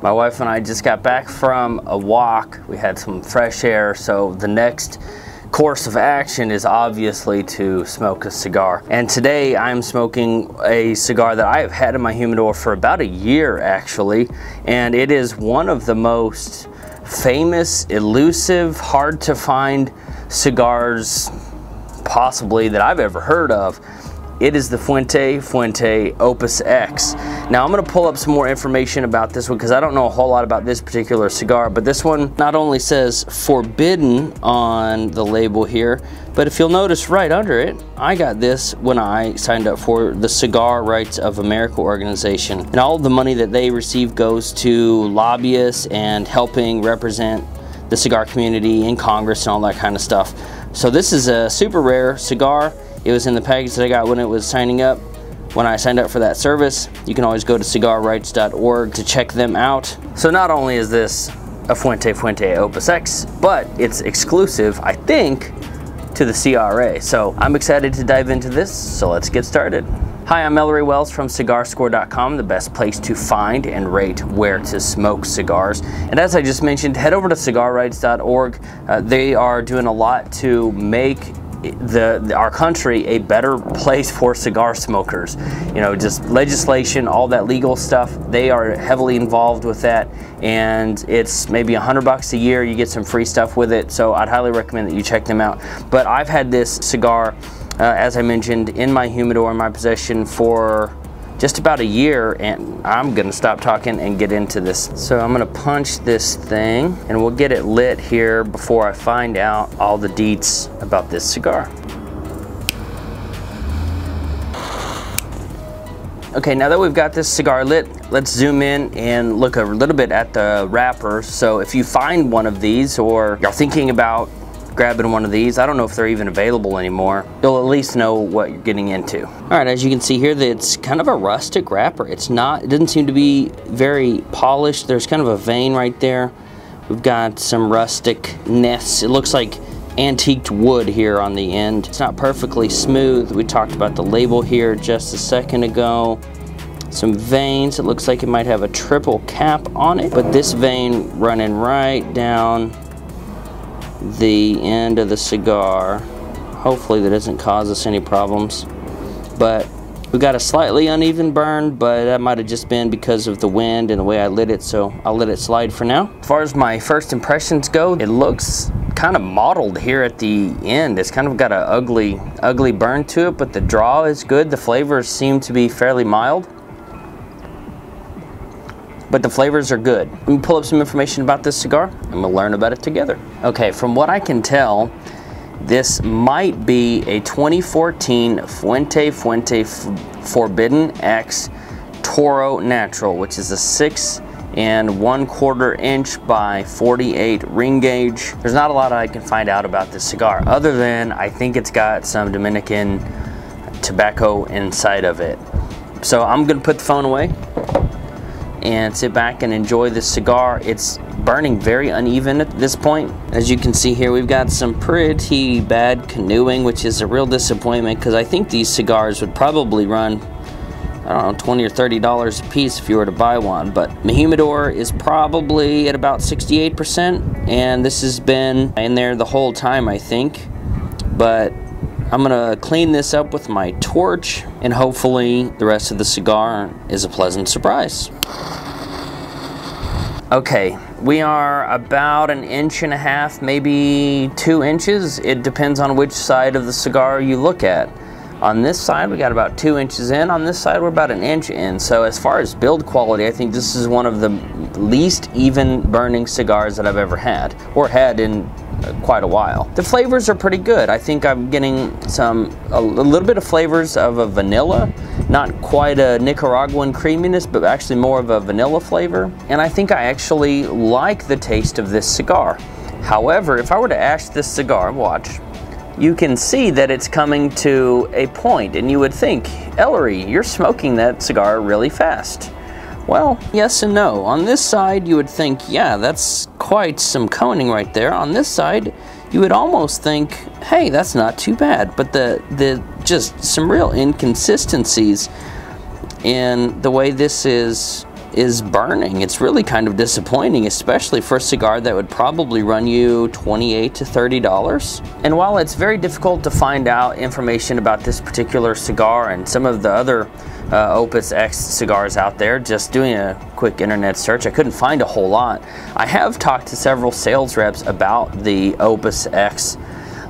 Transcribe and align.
My 0.00 0.12
wife 0.12 0.38
and 0.38 0.48
I 0.48 0.60
just 0.60 0.84
got 0.84 1.02
back 1.02 1.28
from 1.28 1.80
a 1.86 1.98
walk. 1.98 2.60
We 2.68 2.76
had 2.76 2.96
some 2.96 3.20
fresh 3.20 3.64
air, 3.64 3.96
so 3.96 4.32
the 4.34 4.46
next 4.46 5.00
course 5.50 5.88
of 5.88 5.96
action 5.96 6.52
is 6.52 6.64
obviously 6.64 7.42
to 7.42 7.84
smoke 7.84 8.24
a 8.24 8.30
cigar. 8.30 8.84
And 8.90 9.10
today 9.10 9.56
I'm 9.56 9.82
smoking 9.82 10.54
a 10.64 10.94
cigar 10.94 11.34
that 11.34 11.46
I 11.46 11.58
have 11.58 11.72
had 11.72 11.96
in 11.96 12.00
my 12.00 12.12
humidor 12.12 12.54
for 12.54 12.74
about 12.74 13.00
a 13.00 13.06
year 13.06 13.58
actually, 13.58 14.28
and 14.66 14.94
it 14.94 15.10
is 15.10 15.34
one 15.34 15.68
of 15.68 15.84
the 15.84 15.96
most 15.96 16.68
famous, 17.04 17.84
elusive, 17.86 18.78
hard 18.78 19.20
to 19.22 19.34
find 19.34 19.92
cigars 20.28 21.28
possibly 22.04 22.68
that 22.68 22.80
I've 22.80 23.00
ever 23.00 23.20
heard 23.20 23.50
of. 23.50 23.80
It 24.40 24.54
is 24.54 24.68
the 24.68 24.78
Fuente 24.78 25.40
Fuente 25.40 26.14
Opus 26.20 26.60
X. 26.60 27.14
Now 27.50 27.64
I'm 27.64 27.70
gonna 27.70 27.82
pull 27.82 28.06
up 28.06 28.16
some 28.16 28.32
more 28.32 28.46
information 28.46 29.02
about 29.02 29.30
this 29.30 29.48
one 29.48 29.58
because 29.58 29.72
I 29.72 29.80
don't 29.80 29.94
know 29.94 30.06
a 30.06 30.10
whole 30.10 30.28
lot 30.28 30.44
about 30.44 30.64
this 30.64 30.80
particular 30.80 31.28
cigar, 31.28 31.68
but 31.68 31.84
this 31.84 32.04
one 32.04 32.32
not 32.38 32.54
only 32.54 32.78
says 32.78 33.24
forbidden 33.24 34.32
on 34.40 35.10
the 35.10 35.26
label 35.26 35.64
here, 35.64 36.00
but 36.36 36.46
if 36.46 36.56
you'll 36.60 36.68
notice 36.68 37.08
right 37.08 37.32
under 37.32 37.58
it, 37.58 37.82
I 37.96 38.14
got 38.14 38.38
this 38.38 38.76
when 38.76 38.96
I 38.96 39.34
signed 39.34 39.66
up 39.66 39.76
for 39.76 40.12
the 40.12 40.28
Cigar 40.28 40.84
Rights 40.84 41.18
of 41.18 41.40
America 41.40 41.80
organization. 41.80 42.60
And 42.60 42.76
all 42.76 42.96
the 42.96 43.10
money 43.10 43.34
that 43.34 43.50
they 43.50 43.72
receive 43.72 44.14
goes 44.14 44.52
to 44.52 45.08
lobbyists 45.08 45.86
and 45.86 46.28
helping 46.28 46.80
represent 46.80 47.44
the 47.90 47.96
cigar 47.96 48.24
community 48.24 48.86
in 48.86 48.94
Congress 48.94 49.46
and 49.46 49.52
all 49.52 49.60
that 49.62 49.74
kind 49.74 49.96
of 49.96 50.00
stuff. 50.00 50.32
So 50.72 50.90
this 50.90 51.12
is 51.12 51.26
a 51.26 51.50
super 51.50 51.82
rare 51.82 52.16
cigar. 52.16 52.72
It 53.04 53.12
was 53.12 53.26
in 53.26 53.34
the 53.34 53.40
package 53.40 53.74
that 53.76 53.84
I 53.84 53.88
got 53.88 54.08
when 54.08 54.18
it 54.18 54.24
was 54.24 54.46
signing 54.46 54.82
up. 54.82 54.98
When 55.54 55.66
I 55.66 55.76
signed 55.76 55.98
up 55.98 56.10
for 56.10 56.18
that 56.18 56.36
service, 56.36 56.88
you 57.06 57.14
can 57.14 57.24
always 57.24 57.42
go 57.42 57.56
to 57.56 57.64
cigarrights.org 57.64 58.94
to 58.94 59.04
check 59.04 59.32
them 59.32 59.56
out. 59.56 59.96
So 60.14 60.30
not 60.30 60.50
only 60.50 60.76
is 60.76 60.90
this 60.90 61.30
a 61.68 61.74
Fuente 61.74 62.12
Fuente 62.12 62.56
Opus 62.56 62.88
X, 62.88 63.24
but 63.40 63.66
it's 63.78 64.02
exclusive, 64.02 64.78
I 64.80 64.92
think, 64.92 65.52
to 66.14 66.24
the 66.24 66.32
CRA. 66.32 67.00
So 67.00 67.34
I'm 67.38 67.56
excited 67.56 67.92
to 67.94 68.04
dive 68.04 68.30
into 68.30 68.48
this, 68.48 68.74
so 68.74 69.10
let's 69.10 69.28
get 69.28 69.44
started. 69.44 69.84
Hi, 70.26 70.44
I'm 70.44 70.58
Ellery 70.58 70.82
Wells 70.82 71.10
from 71.10 71.28
CigarScore.com, 71.28 72.36
the 72.36 72.42
best 72.42 72.74
place 72.74 73.00
to 73.00 73.14
find 73.14 73.66
and 73.66 73.90
rate 73.90 74.22
where 74.24 74.58
to 74.58 74.80
smoke 74.80 75.24
cigars. 75.24 75.80
And 75.80 76.18
as 76.18 76.36
I 76.36 76.42
just 76.42 76.62
mentioned, 76.62 76.96
head 76.96 77.14
over 77.14 77.30
to 77.30 77.34
cigarrights.org. 77.34 78.60
Uh, 78.88 79.00
they 79.00 79.34
are 79.34 79.62
doing 79.62 79.86
a 79.86 79.92
lot 79.92 80.30
to 80.32 80.72
make 80.72 81.32
the, 81.62 82.32
our 82.36 82.50
country 82.50 83.06
a 83.06 83.18
better 83.18 83.58
place 83.58 84.10
for 84.10 84.34
cigar 84.34 84.74
smokers. 84.74 85.36
You 85.74 85.80
know, 85.80 85.96
just 85.96 86.24
legislation, 86.26 87.08
all 87.08 87.28
that 87.28 87.46
legal 87.46 87.76
stuff, 87.76 88.16
they 88.28 88.50
are 88.50 88.76
heavily 88.76 89.16
involved 89.16 89.64
with 89.64 89.80
that. 89.82 90.08
And 90.42 91.04
it's 91.08 91.48
maybe 91.48 91.74
a 91.74 91.80
hundred 91.80 92.04
bucks 92.04 92.32
a 92.32 92.36
year. 92.36 92.64
You 92.64 92.74
get 92.74 92.88
some 92.88 93.04
free 93.04 93.24
stuff 93.24 93.56
with 93.56 93.72
it. 93.72 93.90
So 93.90 94.14
I'd 94.14 94.28
highly 94.28 94.50
recommend 94.50 94.90
that 94.90 94.94
you 94.94 95.02
check 95.02 95.24
them 95.24 95.40
out. 95.40 95.60
But 95.90 96.06
I've 96.06 96.28
had 96.28 96.50
this 96.50 96.76
cigar, 96.76 97.34
uh, 97.80 97.82
as 97.82 98.16
I 98.16 98.22
mentioned, 98.22 98.70
in 98.70 98.92
my 98.92 99.08
humidor 99.08 99.50
in 99.50 99.56
my 99.56 99.70
possession 99.70 100.24
for 100.24 100.96
just 101.38 101.58
about 101.58 101.78
a 101.78 101.84
year 101.84 102.36
and 102.40 102.84
I'm 102.84 103.14
gonna 103.14 103.32
stop 103.32 103.60
talking 103.60 104.00
and 104.00 104.18
get 104.18 104.32
into 104.32 104.60
this. 104.60 104.90
So 104.94 105.20
I'm 105.20 105.32
gonna 105.32 105.46
punch 105.46 106.00
this 106.00 106.34
thing 106.34 106.98
and 107.08 107.20
we'll 107.20 107.30
get 107.30 107.52
it 107.52 107.64
lit 107.64 108.00
here 108.00 108.42
before 108.42 108.88
I 108.88 108.92
find 108.92 109.36
out 109.36 109.72
all 109.78 109.96
the 109.96 110.08
deets 110.08 110.68
about 110.82 111.10
this 111.10 111.28
cigar. 111.28 111.70
Okay, 116.34 116.54
now 116.54 116.68
that 116.68 116.78
we've 116.78 116.92
got 116.92 117.12
this 117.12 117.28
cigar 117.28 117.64
lit, 117.64 117.88
let's 118.10 118.30
zoom 118.30 118.60
in 118.60 118.92
and 118.96 119.40
look 119.40 119.56
a 119.56 119.62
little 119.62 119.96
bit 119.96 120.12
at 120.12 120.34
the 120.34 120.66
wrapper. 120.70 121.22
So 121.22 121.60
if 121.60 121.74
you 121.74 121.84
find 121.84 122.30
one 122.30 122.46
of 122.46 122.60
these 122.60 122.98
or 122.98 123.38
you're 123.40 123.52
thinking 123.52 123.90
about 123.90 124.28
grabbing 124.78 125.10
one 125.10 125.24
of 125.24 125.32
these. 125.32 125.58
I 125.58 125.66
don't 125.66 125.76
know 125.76 125.84
if 125.84 125.96
they're 125.96 126.06
even 126.06 126.28
available 126.28 126.78
anymore. 126.78 127.26
You'll 127.42 127.58
at 127.58 127.64
least 127.64 127.96
know 127.96 128.14
what 128.14 128.50
you're 128.50 128.60
getting 128.60 128.90
into. 128.90 129.26
All 129.26 129.48
right, 129.48 129.66
as 129.66 129.82
you 129.82 129.90
can 129.90 130.00
see 130.00 130.20
here, 130.20 130.38
it's 130.38 130.76
kind 130.76 131.00
of 131.00 131.08
a 131.08 131.16
rustic 131.16 131.72
wrapper. 131.72 132.06
It's 132.06 132.30
not, 132.30 132.62
it 132.62 132.70
doesn't 132.70 132.86
seem 132.86 133.08
to 133.08 133.12
be 133.12 133.48
very 133.66 134.20
polished. 134.30 134.86
There's 134.86 135.04
kind 135.04 135.20
of 135.20 135.26
a 135.26 135.36
vein 135.36 135.74
right 135.74 135.98
there. 135.98 136.32
We've 136.88 137.02
got 137.02 137.40
some 137.40 137.72
rusticness. 137.72 139.02
It 139.02 139.08
looks 139.08 139.34
like 139.34 139.58
antiqued 139.98 140.52
wood 140.52 140.86
here 140.86 141.20
on 141.20 141.34
the 141.34 141.54
end. 141.54 141.88
It's 141.88 141.98
not 141.98 142.16
perfectly 142.16 142.68
smooth. 142.68 143.32
We 143.32 143.42
talked 143.42 143.72
about 143.72 143.96
the 143.96 144.04
label 144.04 144.42
here 144.42 144.76
just 144.76 145.12
a 145.12 145.18
second 145.18 145.64
ago. 145.64 146.20
Some 146.90 147.14
veins. 147.14 147.80
It 147.80 147.82
looks 147.82 148.06
like 148.06 148.22
it 148.22 148.28
might 148.28 148.46
have 148.46 148.62
a 148.62 148.68
triple 148.68 149.18
cap 149.26 149.74
on 149.74 149.98
it, 149.98 150.12
but 150.12 150.32
this 150.32 150.52
vein 150.52 151.10
running 151.18 151.52
right 151.52 152.14
down 152.14 152.72
the 154.00 154.60
end 154.62 154.98
of 154.98 155.08
the 155.08 155.16
cigar. 155.16 155.98
Hopefully 156.58 157.00
that 157.00 157.10
doesn't 157.10 157.38
cause 157.38 157.70
us 157.70 157.86
any 157.86 158.00
problems. 158.00 158.66
But 159.38 159.68
we 160.12 160.18
got 160.18 160.34
a 160.34 160.40
slightly 160.40 160.86
uneven 160.86 161.32
burn, 161.32 161.74
but 161.74 162.04
that 162.04 162.20
might 162.20 162.38
have 162.38 162.46
just 162.46 162.68
been 162.68 162.90
because 162.90 163.26
of 163.26 163.38
the 163.38 163.48
wind 163.48 163.90
and 163.90 164.00
the 164.00 164.04
way 164.04 164.20
I 164.20 164.28
lit 164.28 164.50
it, 164.50 164.62
so 164.62 164.92
I'll 165.04 165.16
let 165.16 165.28
it 165.28 165.38
slide 165.38 165.72
for 165.72 165.84
now. 165.84 166.10
As 166.20 166.26
far 166.26 166.42
as 166.42 166.54
my 166.54 166.78
first 166.78 167.12
impressions 167.12 167.68
go, 167.68 167.94
it 167.94 168.06
looks 168.06 168.72
kind 168.96 169.16
of 169.16 169.22
mottled 169.22 169.78
here 169.78 170.02
at 170.02 170.18
the 170.18 170.54
end. 170.62 170.98
It's 170.98 171.10
kind 171.10 171.28
of 171.28 171.36
got 171.36 171.52
an 171.52 171.62
ugly, 171.66 172.18
ugly 172.42 172.72
burn 172.72 173.04
to 173.04 173.28
it, 173.28 173.32
but 173.32 173.52
the 173.52 173.60
draw 173.60 174.04
is 174.04 174.24
good. 174.24 174.50
The 174.50 174.56
flavors 174.56 175.08
seem 175.08 175.40
to 175.40 175.52
be 175.52 175.68
fairly 175.68 176.04
mild 176.04 176.48
but 179.10 179.22
the 179.22 179.30
flavors 179.30 179.72
are 179.72 179.78
good. 179.78 180.10
Me 180.28 180.38
pull 180.38 180.56
up 180.56 180.64
some 180.64 180.80
information 180.80 181.22
about 181.22 181.42
this 181.42 181.56
cigar 181.56 181.90
and 182.04 182.20
we'll 182.20 182.32
learn 182.32 182.54
about 182.54 182.72
it 182.72 182.82
together. 182.82 183.18
Okay, 183.42 183.70
from 183.72 183.94
what 183.94 184.10
I 184.10 184.20
can 184.20 184.42
tell, 184.42 184.90
this 185.62 186.02
might 186.02 186.66
be 186.66 187.02
a 187.02 187.20
2014 187.20 188.46
Fuente 188.46 189.10
Fuente 189.10 189.64
Forbidden 189.64 190.92
X 191.02 191.50
Toro 192.02 192.58
Natural, 192.58 193.16
which 193.16 193.38
is 193.38 193.50
a 193.50 193.56
six 193.56 194.20
and 194.54 194.98
one 195.00 195.26
quarter 195.26 195.74
inch 195.74 196.24
by 196.26 196.64
48 196.64 197.44
ring 197.48 197.80
gauge. 197.80 198.32
There's 198.40 198.54
not 198.54 198.70
a 198.70 198.74
lot 198.74 198.92
I 198.92 199.06
can 199.06 199.22
find 199.22 199.48
out 199.48 199.64
about 199.64 199.92
this 199.92 200.04
cigar 200.04 200.42
other 200.46 200.76
than 200.76 201.12
I 201.12 201.28
think 201.28 201.56
it's 201.56 201.70
got 201.70 202.06
some 202.06 202.32
Dominican 202.32 202.98
tobacco 203.82 204.44
inside 204.44 205.04
of 205.04 205.20
it. 205.20 205.38
So 206.02 206.22
I'm 206.22 206.46
gonna 206.46 206.60
put 206.60 206.78
the 206.78 206.84
phone 206.84 207.04
away 207.04 207.32
and 208.62 208.96
sit 208.96 209.12
back 209.12 209.42
and 209.42 209.52
enjoy 209.52 209.90
this 209.90 210.06
cigar. 210.06 210.60
It's 210.64 210.98
burning 211.24 211.58
very 211.58 211.88
uneven 211.90 212.40
at 212.40 212.50
this 212.58 212.74
point. 212.74 213.10
As 213.32 213.50
you 213.50 213.56
can 213.56 213.72
see 213.72 213.94
here, 213.94 214.12
we've 214.12 214.26
got 214.26 214.50
some 214.50 214.78
pretty 214.78 215.60
bad 215.60 216.08
canoeing, 216.08 216.64
which 216.64 216.84
is 216.84 217.00
a 217.00 217.06
real 217.06 217.26
disappointment 217.26 217.98
because 217.98 218.14
I 218.14 218.24
think 218.24 218.50
these 218.50 218.68
cigars 218.68 219.20
would 219.20 219.34
probably 219.34 219.86
run, 219.86 220.20
I 221.04 221.22
don't 221.22 221.32
know, 221.32 221.38
20 221.38 221.64
or 221.64 221.70
$30 221.70 222.46
a 222.46 222.50
piece 222.50 222.78
if 222.78 222.88
you 222.88 222.96
were 222.96 223.06
to 223.06 223.12
buy 223.12 223.38
one. 223.38 223.70
But 223.70 224.04
my 224.04 224.12
humidor 224.12 224.70
is 224.70 224.92
probably 224.92 225.88
at 225.88 225.94
about 225.94 226.20
68%, 226.20 227.48
and 227.48 227.84
this 227.84 228.02
has 228.02 228.20
been 228.20 228.72
in 228.76 228.94
there 228.94 229.16
the 229.16 229.24
whole 229.24 229.52
time, 229.52 229.88
I 229.88 229.98
think. 229.98 230.46
But 231.16 231.52
I'm 232.10 232.22
gonna 232.22 232.56
clean 232.56 232.92
this 232.92 233.12
up 233.12 233.34
with 233.34 233.50
my 233.50 233.72
torch 233.80 234.42
and 234.62 234.72
hopefully 234.72 235.50
the 235.58 235.66
rest 235.66 235.90
of 235.90 235.98
the 235.98 236.06
cigar 236.06 236.72
is 236.88 237.04
a 237.04 237.08
pleasant 237.08 237.50
surprise. 237.50 238.10
Okay, 240.32 240.78
we 241.02 241.20
are 241.20 241.70
about 241.70 242.30
an 242.30 242.44
inch 242.44 242.82
and 242.82 242.94
a 242.94 242.96
half, 242.96 243.42
maybe 243.42 244.30
two 244.36 244.62
inches. 244.62 245.18
It 245.18 245.42
depends 245.42 245.80
on 245.80 245.96
which 245.96 246.12
side 246.12 246.56
of 246.56 246.64
the 246.64 246.72
cigar 246.72 247.20
you 247.20 247.36
look 247.36 247.62
at. 247.62 247.90
On 248.40 248.62
this 248.62 248.80
side, 248.80 249.10
we 249.10 249.16
got 249.16 249.32
about 249.32 249.58
two 249.58 249.78
inches 249.78 250.12
in. 250.12 250.30
On 250.30 250.44
this 250.44 250.56
side, 250.56 250.80
we're 250.80 250.86
about 250.86 251.10
an 251.10 251.24
inch 251.24 251.50
in. 251.50 251.76
So 251.76 252.04
as 252.04 252.20
far 252.20 252.38
as 252.38 252.54
build 252.54 252.86
quality, 252.86 253.26
I 253.26 253.32
think 253.32 253.52
this 253.52 253.74
is 253.74 253.88
one 253.88 254.06
of 254.06 254.20
the 254.20 254.28
least 254.78 255.28
even 255.34 255.80
burning 255.90 256.24
cigars 256.24 256.76
that 256.76 256.86
I've 256.86 256.96
ever 256.96 257.16
had, 257.16 257.56
or 257.74 257.88
had 257.88 258.20
in 258.20 258.42
uh, 258.42 258.96
quite 259.02 259.24
a 259.24 259.26
while. 259.26 259.64
The 259.74 259.82
flavors 259.82 260.28
are 260.28 260.36
pretty 260.36 260.56
good. 260.56 260.88
I 260.88 260.98
think 260.98 261.26
I'm 261.26 261.50
getting 261.50 262.00
some, 262.08 262.56
a, 262.70 262.78
a 262.78 262.80
little 262.80 263.26
bit 263.26 263.38
of 263.38 263.42
flavors 263.42 263.96
of 263.96 264.18
a 264.18 264.26
vanilla, 264.26 264.92
not 265.28 265.50
quite 265.60 265.98
a 265.98 266.20
Nicaraguan 266.20 266.92
creaminess, 266.92 267.44
but 267.44 267.64
actually 267.64 267.96
more 267.96 268.20
of 268.20 268.30
a 268.30 268.38
vanilla 268.38 268.78
flavor. 268.78 269.32
And 269.48 269.60
I 269.60 269.68
think 269.68 269.90
I 269.90 270.04
actually 270.04 270.64
like 270.64 271.26
the 271.26 271.36
taste 271.36 271.80
of 271.80 271.90
this 271.90 272.06
cigar. 272.06 272.54
However, 273.02 273.58
if 273.58 273.72
I 273.72 273.78
were 273.80 273.88
to 273.88 273.98
ash 273.98 274.28
this 274.28 274.48
cigar, 274.48 274.92
watch, 274.92 275.40
you 275.98 276.14
can 276.14 276.36
see 276.36 276.70
that 276.70 276.90
it's 276.90 277.08
coming 277.08 277.50
to 277.50 278.08
a 278.12 278.26
point 278.28 278.76
and 278.76 278.90
you 278.90 279.00
would 279.00 279.12
think, 279.12 279.48
Ellery, 279.78 280.22
you're 280.24 280.42
smoking 280.42 280.94
that 280.96 281.22
cigar 281.22 281.60
really 281.60 281.88
fast. 281.88 282.52
Well, 283.08 283.38
yes 283.52 283.82
and 283.82 283.94
no. 283.94 284.24
On 284.24 284.44
this 284.44 284.64
side, 284.64 285.08
you 285.08 285.16
would 285.16 285.30
think, 285.30 285.60
yeah, 285.68 285.96
that's 285.96 286.46
quite 286.58 287.00
some 287.00 287.28
coning 287.28 287.70
right 287.70 287.92
there. 287.94 288.12
On 288.12 288.32
this 288.32 288.48
side, 288.48 288.92
you 289.32 289.40
would 289.40 289.52
almost 289.52 290.02
think, 290.02 290.32
hey, 290.62 290.90
that's 290.90 291.14
not 291.14 291.38
too 291.38 291.56
bad. 291.56 291.96
But 291.96 292.12
the, 292.12 292.42
the 292.50 292.82
just 293.04 293.42
some 293.42 293.70
real 293.70 293.92
inconsistencies 293.92 295.30
in 296.22 296.80
the 296.82 296.90
way 296.90 297.10
this 297.10 297.46
is 297.46 298.04
is 298.38 298.62
burning. 298.62 299.22
It's 299.22 299.40
really 299.40 299.64
kind 299.64 299.88
of 299.88 299.96
disappointing, 299.96 300.68
especially 300.68 301.20
for 301.20 301.38
a 301.38 301.40
cigar 301.40 301.80
that 301.80 301.92
would 301.92 302.08
probably 302.08 302.62
run 302.62 302.86
you 302.86 303.26
28 303.28 303.94
to 303.96 304.04
$30. 304.04 305.24
And 305.24 305.36
while 305.36 305.58
it's 305.58 305.74
very 305.74 305.98
difficult 305.98 306.44
to 306.44 306.50
find 306.50 306.86
out 306.86 307.18
information 307.18 307.78
about 307.78 308.00
this 308.04 308.20
particular 308.20 308.76
cigar 308.76 309.30
and 309.30 309.48
some 309.48 309.66
of 309.66 309.82
the 309.82 309.90
other 309.90 310.30
uh, 310.70 310.94
Opus 310.94 311.32
X 311.32 311.56
cigars 311.56 312.16
out 312.16 312.38
there. 312.38 312.58
Just 312.58 312.92
doing 312.92 313.14
a 313.14 313.34
quick 313.56 313.80
internet 313.80 314.16
search, 314.16 314.46
I 314.46 314.50
couldn't 314.50 314.72
find 314.72 315.00
a 315.02 315.04
whole 315.04 315.28
lot. 315.28 315.62
I 315.96 316.06
have 316.06 316.38
talked 316.38 316.68
to 316.68 316.76
several 316.76 317.10
sales 317.10 317.56
reps 317.56 317.82
about 317.82 318.44
the 318.44 318.76
Opus 318.76 319.26
X 319.26 319.78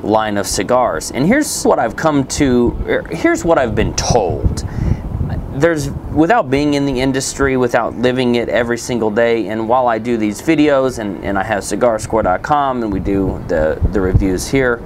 line 0.03 0.39
of 0.39 0.47
cigars, 0.47 1.11
and 1.11 1.27
here's 1.27 1.65
what 1.65 1.81
I've 1.81 1.97
come 1.97 2.25
to, 2.39 2.79
er, 2.87 3.03
here's 3.11 3.45
what 3.45 3.59
I've 3.59 3.75
been 3.75 3.95
told. 3.95 4.65
There's, 5.59 5.91
without 5.91 6.51
being 6.51 6.75
in 6.75 6.87
the 6.87 7.01
industry, 7.01 7.57
without 7.57 7.97
living 7.97 8.37
it 8.37 8.49
every 8.49 8.79
single 8.79 9.11
day, 9.11 9.49
and 9.49 9.69
while 9.69 9.89
I 9.89 9.99
do 9.99 10.17
these 10.17 10.41
videos 10.41 10.99
and, 10.99 11.25
and 11.25 11.39
I 11.39 11.43
have 11.43 11.63
cigarscore.com 11.65 12.83
and 12.83 12.93
we 12.93 13.01
do 13.01 13.43
the, 13.49 13.81
the 13.93 14.01
reviews 14.01 14.49
here, 14.49 14.81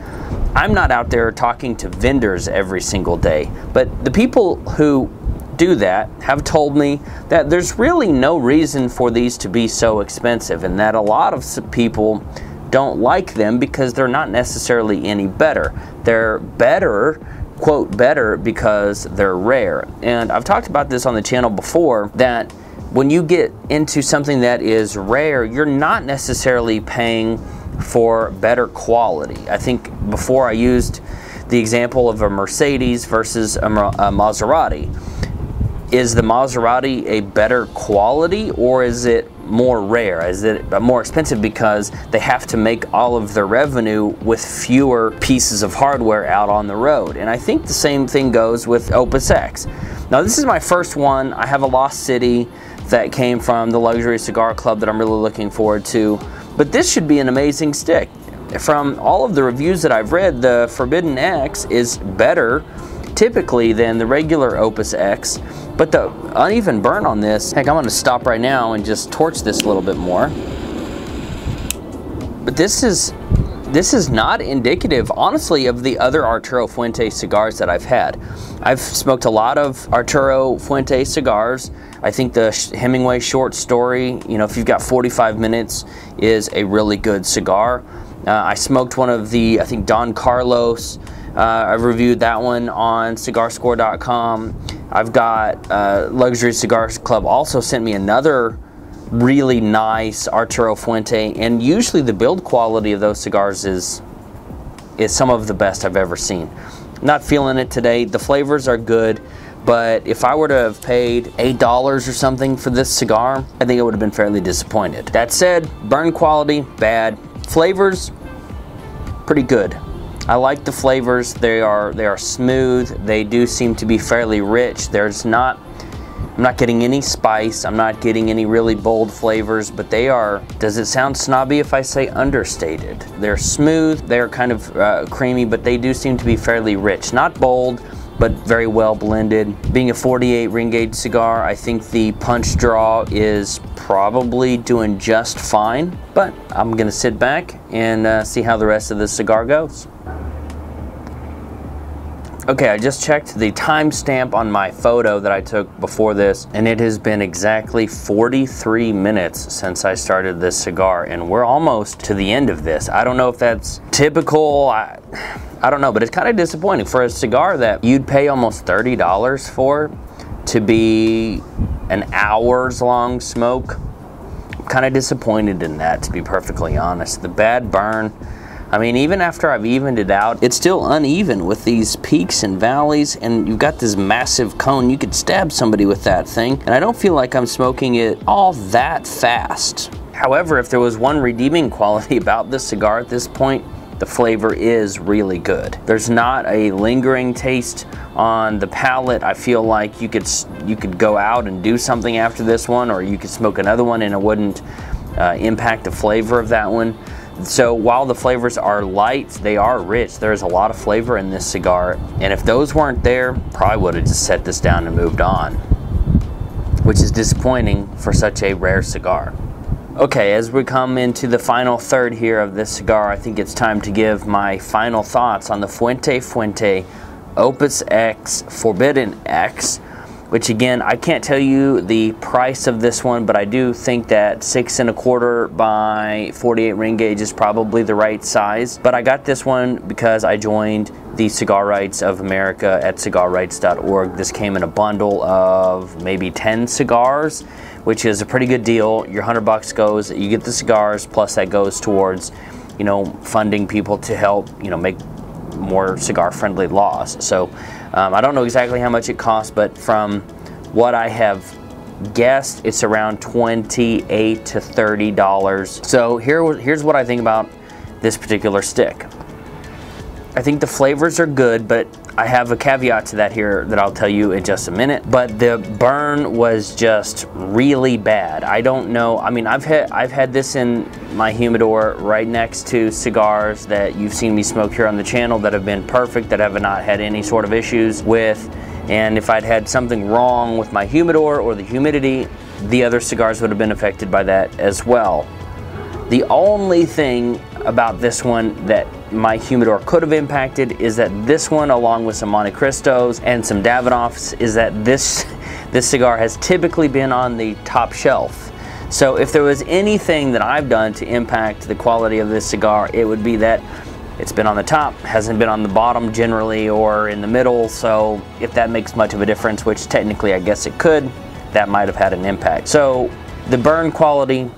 I'm 0.54 0.72
not 0.72 0.90
out 0.90 1.10
there 1.10 1.30
talking 1.30 1.76
to 1.76 1.88
vendors 1.88 2.48
every 2.48 2.80
single 2.80 3.16
day. 3.16 3.50
But 3.72 4.04
the 4.04 4.10
people 4.10 4.56
who 4.70 5.10
do 5.56 5.74
that 5.76 6.08
have 6.20 6.44
told 6.44 6.76
me 6.76 7.00
that 7.28 7.50
there's 7.50 7.78
really 7.78 8.10
no 8.10 8.36
reason 8.36 8.88
for 8.88 9.10
these 9.10 9.36
to 9.38 9.48
be 9.48 9.68
so 9.68 10.00
expensive 10.00 10.64
and 10.64 10.78
that 10.78 10.94
a 10.94 11.00
lot 11.00 11.34
of 11.34 11.70
people 11.70 12.24
don't 12.70 12.98
like 12.98 13.34
them 13.34 13.58
because 13.58 13.92
they're 13.92 14.08
not 14.08 14.30
necessarily 14.30 15.04
any 15.04 15.26
better. 15.26 15.72
They're 16.04 16.38
better, 16.38 17.20
quote, 17.62 17.96
better 17.96 18.36
because 18.36 19.04
they're 19.04 19.36
rare. 19.36 19.86
And 20.02 20.32
I've 20.32 20.42
talked 20.42 20.66
about 20.66 20.90
this 20.90 21.06
on 21.06 21.14
the 21.14 21.22
channel 21.22 21.48
before 21.48 22.10
that 22.16 22.50
when 22.90 23.08
you 23.08 23.22
get 23.22 23.52
into 23.70 24.02
something 24.02 24.40
that 24.40 24.62
is 24.62 24.96
rare, 24.96 25.44
you're 25.44 25.64
not 25.64 26.04
necessarily 26.04 26.80
paying 26.80 27.38
for 27.78 28.32
better 28.32 28.66
quality. 28.66 29.48
I 29.48 29.58
think 29.58 29.88
before 30.10 30.48
I 30.48 30.52
used 30.52 31.00
the 31.50 31.58
example 31.58 32.10
of 32.10 32.20
a 32.22 32.28
Mercedes 32.28 33.04
versus 33.04 33.56
a, 33.56 33.60
Maserati 33.60 34.90
is 35.92 36.16
the 36.16 36.22
Maserati 36.22 37.06
a 37.06 37.20
better 37.20 37.66
quality 37.66 38.50
or 38.50 38.82
is 38.82 39.04
it 39.04 39.30
more 39.52 39.82
rare? 39.82 40.26
Is 40.26 40.42
it 40.42 40.68
more 40.80 41.00
expensive 41.00 41.42
because 41.42 41.92
they 42.10 42.18
have 42.18 42.46
to 42.48 42.56
make 42.56 42.92
all 42.92 43.16
of 43.16 43.34
their 43.34 43.46
revenue 43.46 44.06
with 44.22 44.42
fewer 44.42 45.10
pieces 45.20 45.62
of 45.62 45.74
hardware 45.74 46.26
out 46.26 46.48
on 46.48 46.66
the 46.66 46.74
road? 46.74 47.16
And 47.16 47.28
I 47.28 47.36
think 47.36 47.66
the 47.66 47.74
same 47.74 48.08
thing 48.08 48.32
goes 48.32 48.66
with 48.66 48.90
Opus 48.92 49.30
X. 49.30 49.66
Now, 50.10 50.22
this 50.22 50.38
is 50.38 50.46
my 50.46 50.58
first 50.58 50.96
one. 50.96 51.34
I 51.34 51.46
have 51.46 51.62
a 51.62 51.66
Lost 51.66 52.04
City 52.04 52.48
that 52.86 53.12
came 53.12 53.38
from 53.38 53.70
the 53.70 53.78
Luxury 53.78 54.18
Cigar 54.18 54.54
Club 54.54 54.80
that 54.80 54.88
I'm 54.88 54.98
really 54.98 55.12
looking 55.12 55.50
forward 55.50 55.84
to. 55.86 56.18
But 56.56 56.72
this 56.72 56.90
should 56.90 57.06
be 57.06 57.18
an 57.18 57.28
amazing 57.28 57.74
stick. 57.74 58.08
From 58.58 58.98
all 58.98 59.24
of 59.24 59.34
the 59.34 59.42
reviews 59.42 59.82
that 59.82 59.92
I've 59.92 60.12
read, 60.12 60.42
the 60.42 60.68
Forbidden 60.76 61.16
X 61.18 61.66
is 61.66 61.98
better 61.98 62.64
typically 63.14 63.72
than 63.72 63.98
the 63.98 64.06
regular 64.06 64.56
Opus 64.56 64.94
X. 64.94 65.38
But 65.82 65.90
the 65.90 66.12
uneven 66.36 66.80
burn 66.80 67.06
on 67.06 67.18
this, 67.18 67.50
heck, 67.50 67.66
I'm 67.66 67.74
gonna 67.74 67.90
stop 67.90 68.24
right 68.24 68.40
now 68.40 68.74
and 68.74 68.84
just 68.84 69.10
torch 69.10 69.42
this 69.42 69.62
a 69.62 69.66
little 69.66 69.82
bit 69.82 69.96
more. 69.96 70.28
But 72.44 72.56
this 72.56 72.84
is 72.84 73.12
this 73.72 73.92
is 73.92 74.08
not 74.08 74.40
indicative, 74.40 75.10
honestly, 75.16 75.66
of 75.66 75.82
the 75.82 75.98
other 75.98 76.24
Arturo 76.24 76.68
Fuente 76.68 77.10
cigars 77.10 77.58
that 77.58 77.68
I've 77.68 77.84
had. 77.84 78.16
I've 78.62 78.78
smoked 78.78 79.24
a 79.24 79.30
lot 79.30 79.58
of 79.58 79.92
Arturo 79.92 80.56
Fuente 80.56 81.02
cigars. 81.02 81.72
I 82.00 82.12
think 82.12 82.32
the 82.32 82.52
Hemingway 82.78 83.18
short 83.18 83.52
story, 83.52 84.20
you 84.28 84.38
know, 84.38 84.44
if 84.44 84.56
you've 84.56 84.66
got 84.66 84.80
45 84.80 85.36
minutes, 85.36 85.84
is 86.16 86.48
a 86.52 86.62
really 86.62 86.96
good 86.96 87.26
cigar. 87.26 87.82
Uh, 88.24 88.30
I 88.30 88.54
smoked 88.54 88.96
one 88.96 89.10
of 89.10 89.30
the, 89.30 89.60
I 89.60 89.64
think, 89.64 89.86
Don 89.86 90.14
Carlos. 90.14 91.00
Uh, 91.36 91.40
I 91.40 91.74
reviewed 91.74 92.20
that 92.20 92.40
one 92.40 92.68
on 92.68 93.14
cigarscore.com. 93.14 94.88
I've 94.90 95.12
got 95.12 95.70
uh, 95.70 96.08
Luxury 96.10 96.52
Cigars 96.52 96.98
Club 96.98 97.24
also 97.24 97.60
sent 97.60 97.82
me 97.82 97.94
another 97.94 98.58
really 99.10 99.60
nice 99.60 100.28
Arturo 100.28 100.74
Fuente, 100.74 101.34
and 101.34 101.62
usually 101.62 102.02
the 102.02 102.12
build 102.12 102.44
quality 102.44 102.92
of 102.92 103.00
those 103.00 103.20
cigars 103.20 103.64
is 103.64 104.02
is 104.98 105.14
some 105.14 105.30
of 105.30 105.46
the 105.46 105.54
best 105.54 105.84
I've 105.86 105.96
ever 105.96 106.16
seen. 106.16 106.50
Not 107.00 107.24
feeling 107.24 107.56
it 107.56 107.70
today. 107.70 108.04
The 108.04 108.18
flavors 108.18 108.68
are 108.68 108.76
good, 108.76 109.22
but 109.64 110.06
if 110.06 110.24
I 110.24 110.34
were 110.34 110.48
to 110.48 110.54
have 110.54 110.82
paid 110.82 111.32
eight 111.38 111.58
dollars 111.58 112.06
or 112.08 112.12
something 112.12 112.56
for 112.56 112.70
this 112.70 112.90
cigar, 112.90 113.44
I 113.60 113.64
think 113.64 113.78
I 113.78 113.82
would 113.82 113.94
have 113.94 114.00
been 114.00 114.10
fairly 114.10 114.40
disappointed. 114.40 115.06
That 115.08 115.32
said, 115.32 115.70
burn 115.88 116.12
quality 116.12 116.60
bad, 116.78 117.18
flavors 117.46 118.12
pretty 119.26 119.42
good. 119.42 119.76
I 120.28 120.36
like 120.36 120.64
the 120.64 120.72
flavors. 120.72 121.34
They 121.34 121.60
are 121.60 121.92
they 121.92 122.06
are 122.06 122.18
smooth. 122.18 122.88
They 123.04 123.24
do 123.24 123.46
seem 123.46 123.74
to 123.76 123.86
be 123.86 123.98
fairly 123.98 124.40
rich. 124.40 124.88
There's 124.88 125.24
not 125.24 125.58
I'm 126.36 126.42
not 126.44 126.56
getting 126.56 126.82
any 126.82 127.02
spice. 127.02 127.66
I'm 127.66 127.76
not 127.76 128.00
getting 128.00 128.30
any 128.30 128.46
really 128.46 128.74
bold 128.74 129.12
flavors, 129.12 129.70
but 129.70 129.90
they 129.90 130.08
are, 130.08 130.42
does 130.58 130.78
it 130.78 130.86
sound 130.86 131.14
snobby 131.14 131.58
if 131.58 131.74
I 131.74 131.82
say 131.82 132.08
understated? 132.08 133.00
They're 133.18 133.36
smooth, 133.36 134.06
they're 134.08 134.30
kind 134.30 134.50
of 134.50 134.74
uh, 134.74 135.04
creamy, 135.10 135.44
but 135.44 135.62
they 135.62 135.76
do 135.76 135.92
seem 135.92 136.16
to 136.16 136.24
be 136.24 136.36
fairly 136.36 136.76
rich. 136.76 137.12
Not 137.12 137.38
bold, 137.38 137.82
but 138.18 138.32
very 138.46 138.66
well 138.66 138.94
blended. 138.94 139.74
Being 139.74 139.90
a 139.90 139.94
48 139.94 140.46
ring 140.46 140.70
gauge 140.70 140.94
cigar, 140.94 141.44
I 141.44 141.54
think 141.54 141.90
the 141.90 142.12
punch 142.12 142.56
draw 142.56 143.04
is 143.10 143.60
probably 143.76 144.56
doing 144.56 144.98
just 144.98 145.38
fine, 145.38 145.98
but 146.14 146.32
I'm 146.52 146.74
gonna 146.76 146.92
sit 146.92 147.18
back 147.18 147.60
and 147.72 148.06
uh, 148.06 148.24
see 148.24 148.40
how 148.40 148.56
the 148.56 148.66
rest 148.66 148.90
of 148.90 148.96
the 148.96 149.08
cigar 149.08 149.44
goes. 149.44 149.86
Okay, 152.48 152.70
I 152.70 152.76
just 152.76 153.04
checked 153.04 153.36
the 153.36 153.52
timestamp 153.52 154.34
on 154.34 154.50
my 154.50 154.68
photo 154.68 155.20
that 155.20 155.30
I 155.30 155.40
took 155.40 155.78
before 155.78 156.12
this, 156.12 156.48
and 156.54 156.66
it 156.66 156.80
has 156.80 156.98
been 156.98 157.22
exactly 157.22 157.86
43 157.86 158.92
minutes 158.92 159.54
since 159.54 159.84
I 159.84 159.94
started 159.94 160.40
this 160.40 160.60
cigar, 160.60 161.04
and 161.04 161.28
we're 161.30 161.44
almost 161.44 162.00
to 162.00 162.14
the 162.14 162.32
end 162.32 162.50
of 162.50 162.64
this. 162.64 162.88
I 162.88 163.04
don't 163.04 163.16
know 163.16 163.28
if 163.28 163.38
that's 163.38 163.80
typical, 163.92 164.70
I, 164.70 164.98
I 165.62 165.70
don't 165.70 165.80
know, 165.80 165.92
but 165.92 166.02
it's 166.02 166.10
kind 166.10 166.26
of 166.26 166.34
disappointing 166.34 166.86
for 166.86 167.04
a 167.04 167.08
cigar 167.08 167.56
that 167.58 167.84
you'd 167.84 168.08
pay 168.08 168.26
almost 168.26 168.64
$30 168.66 169.48
for 169.48 169.96
to 170.46 170.60
be 170.60 171.40
an 171.90 172.12
hours 172.12 172.82
long 172.82 173.20
smoke. 173.20 173.78
I'm 174.58 174.66
kind 174.66 174.84
of 174.84 174.92
disappointed 174.92 175.62
in 175.62 175.76
that, 175.76 176.02
to 176.02 176.10
be 176.10 176.22
perfectly 176.22 176.76
honest. 176.76 177.22
The 177.22 177.28
bad 177.28 177.70
burn, 177.70 178.12
I 178.72 178.78
mean, 178.78 178.96
even 178.96 179.20
after 179.20 179.50
I've 179.50 179.66
evened 179.66 179.98
it 179.98 180.10
out, 180.10 180.42
it's 180.42 180.56
still 180.56 180.92
uneven 180.92 181.44
with 181.44 181.62
these 181.62 181.96
peaks 181.96 182.42
and 182.42 182.58
valleys, 182.58 183.16
and 183.16 183.46
you've 183.46 183.58
got 183.58 183.78
this 183.78 183.96
massive 183.96 184.56
cone. 184.56 184.88
You 184.88 184.96
could 184.96 185.14
stab 185.14 185.52
somebody 185.52 185.84
with 185.84 186.02
that 186.04 186.26
thing, 186.26 186.54
and 186.62 186.70
I 186.70 186.80
don't 186.80 186.96
feel 186.96 187.12
like 187.12 187.34
I'm 187.34 187.44
smoking 187.44 187.96
it 187.96 188.18
all 188.26 188.54
that 188.54 189.06
fast. 189.06 189.94
However, 190.14 190.58
if 190.58 190.70
there 190.70 190.80
was 190.80 190.96
one 190.96 191.18
redeeming 191.18 191.68
quality 191.78 192.16
about 192.16 192.50
this 192.50 192.66
cigar 192.66 192.98
at 192.98 193.10
this 193.10 193.28
point, 193.28 193.62
the 193.98 194.06
flavor 194.06 194.54
is 194.54 194.98
really 194.98 195.38
good. 195.38 195.76
There's 195.84 196.08
not 196.08 196.46
a 196.46 196.72
lingering 196.72 197.34
taste 197.34 197.86
on 198.16 198.58
the 198.58 198.68
palate. 198.68 199.22
I 199.22 199.34
feel 199.34 199.62
like 199.62 200.00
you 200.00 200.08
could 200.08 200.26
you 200.64 200.76
could 200.76 200.96
go 200.98 201.18
out 201.18 201.46
and 201.46 201.62
do 201.62 201.76
something 201.76 202.16
after 202.16 202.42
this 202.42 202.68
one, 202.68 202.90
or 202.90 203.02
you 203.02 203.18
could 203.18 203.30
smoke 203.30 203.58
another 203.58 203.84
one 203.84 204.00
and 204.00 204.14
it 204.14 204.20
wouldn't 204.20 204.62
uh, 205.18 205.36
impact 205.38 205.84
the 205.84 205.90
flavor 205.90 206.40
of 206.40 206.48
that 206.48 206.70
one. 206.70 206.98
So 207.44 207.74
while 207.74 208.06
the 208.06 208.14
flavors 208.14 208.56
are 208.56 208.82
light, 208.84 209.28
they 209.30 209.56
are 209.56 209.82
rich. 209.82 210.18
There's 210.18 210.42
a 210.42 210.46
lot 210.46 210.70
of 210.70 210.78
flavor 210.78 211.18
in 211.18 211.30
this 211.30 211.46
cigar. 211.46 211.98
And 212.20 212.32
if 212.32 212.44
those 212.44 212.74
weren't 212.74 213.02
there, 213.02 213.34
probably 213.52 213.78
would 213.78 213.94
have 213.94 214.04
just 214.04 214.24
set 214.24 214.44
this 214.44 214.60
down 214.60 214.86
and 214.86 214.94
moved 214.94 215.20
on, 215.20 215.54
which 216.84 217.00
is 217.00 217.10
disappointing 217.10 217.88
for 217.96 218.12
such 218.12 218.42
a 218.42 218.54
rare 218.54 218.82
cigar. 218.82 219.34
Okay, 219.96 220.32
as 220.32 220.50
we 220.50 220.64
come 220.64 220.96
into 220.96 221.26
the 221.26 221.38
final 221.38 221.78
third 221.78 222.14
here 222.14 222.40
of 222.40 222.54
this 222.54 222.70
cigar, 222.70 223.10
I 223.10 223.16
think 223.16 223.38
it's 223.38 223.52
time 223.52 223.80
to 223.82 223.90
give 223.90 224.26
my 224.26 224.56
final 224.58 225.02
thoughts 225.02 225.50
on 225.50 225.60
the 225.60 225.68
Fuente 225.68 226.20
Fuente 226.20 226.86
Opus 227.36 227.82
X 227.88 228.42
Forbidden 228.48 229.20
X 229.26 229.80
which 230.32 230.48
again, 230.48 230.80
I 230.80 230.96
can't 230.96 231.22
tell 231.22 231.38
you 231.38 231.82
the 231.82 232.12
price 232.12 232.66
of 232.66 232.80
this 232.80 233.04
one, 233.04 233.26
but 233.26 233.36
I 233.36 233.44
do 233.44 233.74
think 233.74 234.08
that 234.08 234.42
six 234.42 234.78
and 234.78 234.88
a 234.88 234.92
quarter 234.94 235.48
by 235.48 236.30
48 236.32 236.72
ring 236.72 236.96
gauge 236.96 237.20
is 237.20 237.34
probably 237.34 237.82
the 237.82 237.94
right 237.94 238.24
size. 238.24 238.78
But 238.78 238.94
I 238.94 239.02
got 239.02 239.26
this 239.26 239.44
one 239.44 239.76
because 239.86 240.24
I 240.24 240.38
joined 240.38 240.90
the 241.16 241.28
Cigar 241.28 241.66
Rights 241.66 242.00
of 242.00 242.20
America 242.20 242.80
at 242.82 242.96
cigarrights.org. 242.96 244.16
This 244.16 244.32
came 244.32 244.56
in 244.56 244.62
a 244.62 244.66
bundle 244.66 245.22
of 245.22 246.02
maybe 246.02 246.30
10 246.30 246.66
cigars, 246.66 247.42
which 247.84 248.06
is 248.06 248.22
a 248.22 248.24
pretty 248.24 248.46
good 248.46 248.64
deal. 248.64 249.04
Your 249.08 249.20
100 249.20 249.42
bucks 249.42 249.70
goes, 249.74 250.10
you 250.10 250.30
get 250.30 250.44
the 250.44 250.52
cigars, 250.52 251.04
plus 251.04 251.34
that 251.34 251.50
goes 251.50 251.78
towards, 251.78 252.32
you 252.78 252.86
know, 252.86 253.04
funding 253.20 253.68
people 253.68 253.98
to 253.98 254.16
help, 254.16 254.48
you 254.64 254.70
know, 254.70 254.78
make 254.78 254.96
more 255.56 255.98
cigar 255.98 256.30
friendly 256.30 256.68
laws. 256.68 257.22
So 257.22 257.50
um, 257.94 258.14
I 258.14 258.20
don't 258.20 258.34
know 258.34 258.44
exactly 258.44 258.80
how 258.80 258.88
much 258.88 259.08
it 259.08 259.18
costs, 259.18 259.50
but 259.50 259.76
from 259.76 260.20
what 260.72 260.94
I 260.94 261.08
have 261.08 261.58
guessed 262.14 262.62
it's 262.64 262.82
around 262.82 263.20
28 263.20 264.46
to 264.46 264.58
$30. 264.58 265.84
So 265.84 266.16
here, 266.16 266.54
here's 266.54 266.82
what 266.82 266.96
I 266.96 267.04
think 267.04 267.20
about 267.20 267.48
this 268.00 268.16
particular 268.16 268.62
stick. 268.62 269.06
I 270.34 270.42
think 270.42 270.60
the 270.60 270.66
flavors 270.66 271.20
are 271.20 271.26
good, 271.26 271.68
but 271.68 271.86
I 272.18 272.26
have 272.26 272.52
a 272.52 272.56
caveat 272.58 273.06
to 273.06 273.16
that 273.16 273.32
here 273.32 273.64
that 273.66 273.78
I'll 273.78 273.92
tell 273.92 274.08
you 274.08 274.32
in 274.32 274.44
just 274.44 274.68
a 274.68 274.70
minute. 274.70 275.10
But 275.10 275.38
the 275.38 275.56
burn 275.78 276.36
was 276.36 276.76
just 276.76 277.26
really 277.32 277.96
bad. 277.96 278.44
I 278.44 278.60
don't 278.60 278.90
know. 278.90 279.18
I 279.18 279.30
mean, 279.30 279.46
I've 279.46 279.64
had 279.64 279.90
I've 279.90 280.12
had 280.12 280.30
this 280.30 280.54
in 280.54 280.90
my 281.16 281.32
humidor 281.32 281.96
right 281.98 282.28
next 282.28 282.66
to 282.68 282.90
cigars 282.90 283.64
that 283.66 283.96
you've 283.96 284.12
seen 284.12 284.34
me 284.34 284.42
smoke 284.42 284.74
here 284.74 284.86
on 284.86 284.98
the 284.98 285.02
channel 285.02 285.38
that 285.38 285.54
have 285.54 285.64
been 285.64 285.86
perfect, 285.86 286.28
that 286.28 286.40
have 286.40 286.60
not 286.60 286.84
had 286.84 287.00
any 287.00 287.22
sort 287.22 287.46
of 287.46 287.54
issues 287.54 288.02
with. 288.02 288.54
And 288.90 289.16
if 289.16 289.30
I'd 289.30 289.44
had 289.44 289.66
something 289.66 290.06
wrong 290.06 290.58
with 290.58 290.70
my 290.70 290.84
humidor 290.84 291.40
or 291.40 291.54
the 291.54 291.62
humidity, 291.62 292.28
the 292.64 292.84
other 292.84 293.00
cigars 293.00 293.40
would 293.40 293.48
have 293.48 293.58
been 293.58 293.72
affected 293.72 294.10
by 294.10 294.22
that 294.24 294.60
as 294.60 294.84
well. 294.84 295.26
The 296.10 296.24
only 296.24 296.84
thing 296.84 297.40
about 297.66 298.00
this 298.00 298.24
one 298.24 298.66
that 298.66 298.86
my 299.12 299.36
humidor 299.36 299.80
could 299.80 300.02
have 300.02 300.12
impacted 300.12 300.80
is 300.80 300.96
that 300.96 301.10
this 301.26 301.50
one, 301.50 301.70
along 301.70 302.04
with 302.04 302.16
some 302.16 302.30
Montecristos 302.30 303.20
and 303.24 303.44
some 303.44 303.62
Davidoffs, 303.62 304.40
is 304.40 304.54
that 304.54 304.84
this, 304.84 305.24
this 305.70 305.88
cigar 305.88 306.16
has 306.16 306.36
typically 306.38 306.88
been 306.88 307.12
on 307.12 307.36
the 307.36 307.54
top 307.64 307.92
shelf. 307.92 308.50
So 308.90 309.16
if 309.16 309.32
there 309.32 309.42
was 309.42 309.62
anything 309.66 310.32
that 310.32 310.42
I've 310.42 310.68
done 310.68 310.92
to 310.94 311.06
impact 311.06 311.62
the 311.62 311.74
quality 311.74 312.18
of 312.18 312.28
this 312.28 312.44
cigar, 312.44 312.90
it 312.92 313.06
would 313.06 313.24
be 313.24 313.36
that 313.36 313.62
it's 314.18 314.32
been 314.32 314.46
on 314.46 314.56
the 314.56 314.62
top, 314.62 314.94
hasn't 314.98 315.38
been 315.38 315.48
on 315.48 315.62
the 315.62 315.68
bottom 315.68 316.12
generally 316.12 316.68
or 316.68 317.08
in 317.08 317.20
the 317.20 317.26
middle. 317.26 317.68
So 317.68 318.20
if 318.40 318.52
that 318.52 318.68
makes 318.68 318.94
much 318.94 319.14
of 319.14 319.22
a 319.22 319.26
difference, 319.26 319.64
which 319.64 319.86
technically 319.86 320.34
I 320.34 320.40
guess 320.40 320.66
it 320.66 320.78
could, 320.78 321.10
that 321.52 321.68
might 321.68 321.88
have 321.88 321.96
had 321.96 322.12
an 322.12 322.24
impact. 322.24 322.68
So 322.68 323.10
the 323.48 323.58
burn 323.58 323.90
quality, 323.92 324.50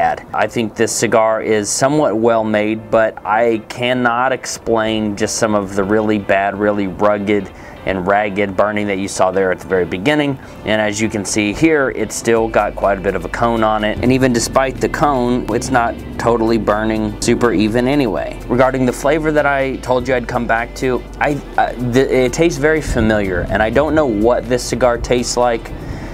bad. 0.00 0.26
I 0.32 0.46
think 0.46 0.76
this 0.76 0.92
cigar 0.92 1.42
is 1.42 1.68
somewhat 1.68 2.16
well 2.16 2.42
made, 2.42 2.90
but 2.90 3.22
I 3.22 3.58
cannot 3.68 4.32
explain 4.32 5.14
just 5.14 5.36
some 5.36 5.54
of 5.54 5.74
the 5.74 5.84
really 5.84 6.18
bad, 6.18 6.58
really 6.58 6.86
rugged 6.86 7.52
and 7.84 8.06
ragged 8.06 8.56
burning 8.56 8.86
that 8.86 8.96
you 8.96 9.08
saw 9.08 9.30
there 9.30 9.52
at 9.52 9.58
the 9.58 9.68
very 9.68 9.84
beginning. 9.84 10.38
And 10.64 10.80
as 10.80 11.02
you 11.02 11.10
can 11.10 11.26
see 11.26 11.52
here, 11.52 11.90
it's 11.90 12.16
still 12.16 12.48
got 12.48 12.76
quite 12.76 12.96
a 12.96 13.00
bit 13.02 13.14
of 13.14 13.26
a 13.26 13.28
cone 13.28 13.62
on 13.62 13.84
it. 13.84 13.98
And 14.02 14.10
even 14.10 14.32
despite 14.32 14.80
the 14.80 14.88
cone, 14.88 15.44
it's 15.54 15.68
not 15.68 15.94
totally 16.18 16.56
burning 16.56 17.20
super 17.20 17.52
even 17.52 17.86
anyway. 17.86 18.40
Regarding 18.48 18.86
the 18.86 18.92
flavor 18.94 19.30
that 19.32 19.44
I 19.44 19.76
told 19.76 20.08
you 20.08 20.14
I'd 20.14 20.26
come 20.26 20.46
back 20.46 20.74
to, 20.76 21.02
I, 21.18 21.34
uh, 21.58 21.74
it 21.94 22.32
tastes 22.32 22.58
very 22.58 22.80
familiar 22.80 23.40
and 23.50 23.62
I 23.62 23.68
don't 23.68 23.94
know 23.94 24.06
what 24.06 24.48
this 24.48 24.64
cigar 24.64 24.96
tastes 24.96 25.36
like. 25.36 25.70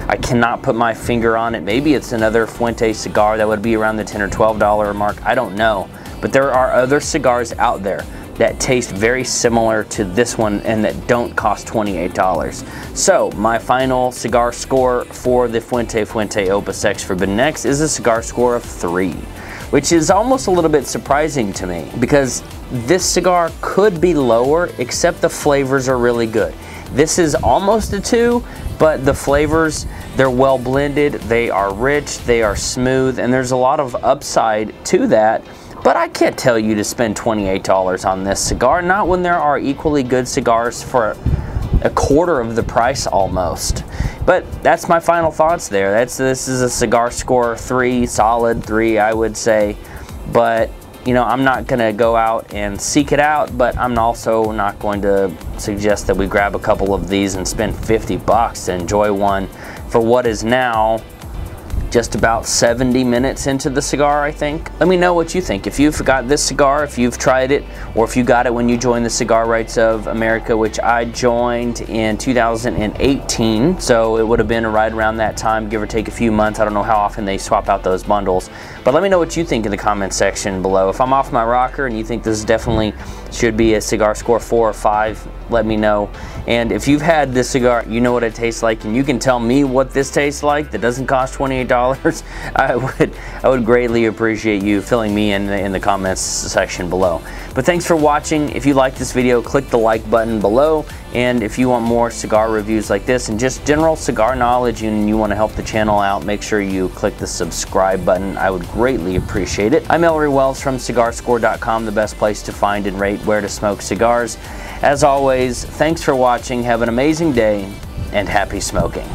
I 0.08 0.16
cannot 0.16 0.62
put 0.62 0.76
my 0.76 0.94
finger 0.94 1.36
on 1.36 1.56
it. 1.56 1.62
Maybe 1.62 1.94
it's 1.94 2.12
another 2.12 2.46
Fuente 2.46 2.92
cigar 2.92 3.36
that 3.36 3.48
would 3.48 3.60
be 3.60 3.74
around 3.74 3.96
the 3.96 4.04
10 4.04 4.22
or 4.22 4.28
$12 4.28 4.94
mark. 4.94 5.20
I 5.26 5.34
don't 5.34 5.56
know. 5.56 5.88
But 6.20 6.32
there 6.32 6.52
are 6.52 6.72
other 6.72 7.00
cigars 7.00 7.52
out 7.54 7.82
there 7.82 8.04
that 8.36 8.60
taste 8.60 8.90
very 8.90 9.24
similar 9.24 9.82
to 9.84 10.04
this 10.04 10.38
one 10.38 10.60
and 10.60 10.84
that 10.84 11.06
don't 11.08 11.34
cost 11.34 11.66
$28. 11.66 12.96
So 12.96 13.30
my 13.32 13.58
final 13.58 14.12
cigar 14.12 14.52
score 14.52 15.04
for 15.06 15.48
the 15.48 15.60
Fuente 15.60 16.04
Fuente 16.04 16.50
Opus 16.50 16.84
X 16.84 17.02
Forbidden 17.02 17.40
X 17.40 17.64
is 17.64 17.80
a 17.80 17.88
cigar 17.88 18.22
score 18.22 18.54
of 18.54 18.62
three, 18.62 19.12
which 19.70 19.90
is 19.90 20.10
almost 20.10 20.46
a 20.46 20.50
little 20.50 20.70
bit 20.70 20.86
surprising 20.86 21.52
to 21.54 21.66
me 21.66 21.90
because 21.98 22.44
this 22.70 23.04
cigar 23.04 23.50
could 23.60 24.00
be 24.00 24.14
lower 24.14 24.70
except 24.78 25.20
the 25.20 25.28
flavors 25.28 25.88
are 25.88 25.98
really 25.98 26.26
good. 26.26 26.54
This 26.92 27.18
is 27.18 27.34
almost 27.34 27.92
a 27.92 28.00
two, 28.00 28.44
but 28.78 29.04
the 29.04 29.14
flavors, 29.14 29.86
they're 30.16 30.30
well 30.30 30.58
blended, 30.58 31.14
they 31.14 31.50
are 31.50 31.72
rich, 31.72 32.18
they 32.20 32.42
are 32.42 32.56
smooth, 32.56 33.18
and 33.18 33.32
there's 33.32 33.52
a 33.52 33.56
lot 33.56 33.80
of 33.80 33.94
upside 34.04 34.72
to 34.86 35.06
that. 35.08 35.44
But 35.82 35.96
I 35.96 36.08
can't 36.08 36.36
tell 36.36 36.58
you 36.58 36.74
to 36.74 36.84
spend 36.84 37.16
$28 37.16 38.08
on 38.08 38.24
this 38.24 38.40
cigar, 38.40 38.82
not 38.82 39.08
when 39.08 39.22
there 39.22 39.38
are 39.38 39.58
equally 39.58 40.02
good 40.02 40.26
cigars 40.26 40.82
for 40.82 41.16
a 41.82 41.90
quarter 41.90 42.40
of 42.40 42.56
the 42.56 42.62
price 42.62 43.06
almost. 43.06 43.84
But 44.24 44.50
that's 44.62 44.88
my 44.88 44.98
final 44.98 45.30
thoughts 45.30 45.68
there. 45.68 45.92
That's 45.92 46.16
This 46.16 46.48
is 46.48 46.62
a 46.62 46.68
cigar 46.68 47.10
score 47.10 47.56
three, 47.56 48.06
solid 48.06 48.64
three, 48.64 48.98
I 48.98 49.12
would 49.12 49.36
say. 49.36 49.76
But 50.32 50.70
you 51.06 51.14
know, 51.14 51.22
I'm 51.22 51.44
not 51.44 51.68
to 51.78 51.92
go 51.92 52.16
out 52.16 52.52
and 52.52 52.80
seek 52.80 53.12
it 53.12 53.20
out, 53.20 53.56
but 53.56 53.78
I'm 53.78 53.96
also 53.96 54.50
not 54.50 54.78
going 54.80 55.00
to 55.02 55.32
suggest 55.56 56.08
that 56.08 56.16
we 56.16 56.26
grab 56.26 56.56
a 56.56 56.58
couple 56.58 56.92
of 56.92 57.08
these 57.08 57.36
and 57.36 57.46
spend 57.46 57.76
50 57.76 58.16
bucks 58.18 58.66
to 58.66 58.74
enjoy 58.74 59.12
one 59.12 59.46
for 59.88 60.00
what 60.00 60.26
is 60.26 60.42
now 60.42 60.98
just 61.96 62.14
about 62.14 62.44
70 62.44 63.04
minutes 63.04 63.46
into 63.46 63.70
the 63.70 63.80
cigar, 63.80 64.22
I 64.22 64.30
think. 64.30 64.70
Let 64.80 64.86
me 64.86 64.98
know 64.98 65.14
what 65.14 65.34
you 65.34 65.40
think. 65.40 65.66
If 65.66 65.80
you've 65.80 66.04
got 66.04 66.28
this 66.28 66.44
cigar, 66.44 66.84
if 66.84 66.98
you've 66.98 67.16
tried 67.16 67.50
it, 67.50 67.64
or 67.94 68.04
if 68.04 68.14
you 68.14 68.22
got 68.22 68.44
it 68.44 68.52
when 68.52 68.68
you 68.68 68.76
joined 68.76 69.06
the 69.06 69.08
Cigar 69.08 69.48
Rights 69.48 69.78
of 69.78 70.06
America, 70.06 70.54
which 70.54 70.78
I 70.78 71.06
joined 71.06 71.80
in 71.88 72.18
2018. 72.18 73.80
So 73.80 74.18
it 74.18 74.28
would 74.28 74.38
have 74.38 74.46
been 74.46 74.66
right 74.66 74.92
around 74.92 75.16
that 75.16 75.38
time, 75.38 75.70
give 75.70 75.80
or 75.80 75.86
take 75.86 76.06
a 76.06 76.10
few 76.10 76.30
months. 76.30 76.60
I 76.60 76.66
don't 76.66 76.74
know 76.74 76.82
how 76.82 76.96
often 76.98 77.24
they 77.24 77.38
swap 77.38 77.70
out 77.70 77.82
those 77.82 78.02
bundles. 78.02 78.50
But 78.84 78.92
let 78.92 79.02
me 79.02 79.08
know 79.08 79.18
what 79.18 79.34
you 79.34 79.42
think 79.46 79.64
in 79.64 79.70
the 79.70 79.78
comments 79.78 80.16
section 80.16 80.60
below. 80.60 80.90
If 80.90 81.00
I'm 81.00 81.14
off 81.14 81.32
my 81.32 81.44
rocker 81.44 81.86
and 81.86 81.96
you 81.96 82.04
think 82.04 82.22
this 82.22 82.44
definitely 82.44 82.92
should 83.32 83.56
be 83.56 83.72
a 83.72 83.80
cigar 83.80 84.14
score 84.14 84.38
four 84.38 84.68
or 84.68 84.74
five, 84.74 85.26
let 85.50 85.64
me 85.64 85.76
know. 85.76 86.10
And 86.46 86.70
if 86.72 86.86
you've 86.86 87.02
had 87.02 87.32
this 87.32 87.50
cigar, 87.50 87.84
you 87.88 88.00
know 88.00 88.12
what 88.12 88.22
it 88.22 88.34
tastes 88.34 88.62
like, 88.62 88.84
and 88.84 88.94
you 88.94 89.02
can 89.02 89.18
tell 89.18 89.40
me 89.40 89.64
what 89.64 89.90
this 89.90 90.10
tastes 90.10 90.42
like 90.42 90.70
that 90.70 90.80
doesn't 90.80 91.06
cost 91.06 91.34
$28, 91.34 91.66
I 92.56 92.76
would 92.76 93.14
I 93.42 93.48
would 93.48 93.64
greatly 93.64 94.06
appreciate 94.06 94.62
you 94.62 94.80
filling 94.80 95.14
me 95.14 95.32
in 95.32 95.48
in 95.48 95.72
the 95.72 95.80
comments 95.80 96.20
section 96.20 96.88
below. 96.88 97.22
But 97.54 97.64
thanks 97.64 97.86
for 97.86 97.96
watching. 97.96 98.50
If 98.50 98.66
you 98.66 98.74
like 98.74 98.94
this 98.94 99.12
video, 99.12 99.40
click 99.42 99.68
the 99.68 99.78
like 99.78 100.08
button 100.10 100.40
below. 100.40 100.84
And 101.14 101.42
if 101.42 101.58
you 101.58 101.70
want 101.70 101.84
more 101.84 102.10
cigar 102.10 102.50
reviews 102.50 102.90
like 102.90 103.06
this 103.06 103.30
and 103.30 103.40
just 103.40 103.64
general 103.64 103.96
cigar 103.96 104.36
knowledge 104.36 104.82
and 104.82 105.08
you 105.08 105.16
want 105.16 105.30
to 105.30 105.36
help 105.36 105.52
the 105.52 105.62
channel 105.62 105.98
out, 105.98 106.26
make 106.26 106.42
sure 106.42 106.60
you 106.60 106.90
click 106.90 107.16
the 107.16 107.26
subscribe 107.26 108.04
button. 108.04 108.36
I 108.36 108.50
would 108.50 108.66
greatly 108.68 109.16
appreciate 109.16 109.72
it. 109.72 109.88
I'm 109.88 110.04
Ellery 110.04 110.28
Wells 110.28 110.60
from 110.60 110.76
CigarScore.com, 110.76 111.86
the 111.86 111.92
best 111.92 112.16
place 112.16 112.42
to 112.42 112.52
find 112.52 112.86
and 112.86 113.00
rate 113.00 113.20
where 113.20 113.40
to 113.40 113.48
smoke 113.48 113.80
cigars. 113.80 114.36
As 114.82 115.02
always, 115.02 115.64
thanks 115.64 116.02
for 116.02 116.14
watching. 116.14 116.62
Have 116.64 116.82
an 116.82 116.90
amazing 116.90 117.32
day 117.32 117.72
and 118.12 118.28
happy 118.28 118.60
smoking. 118.60 119.06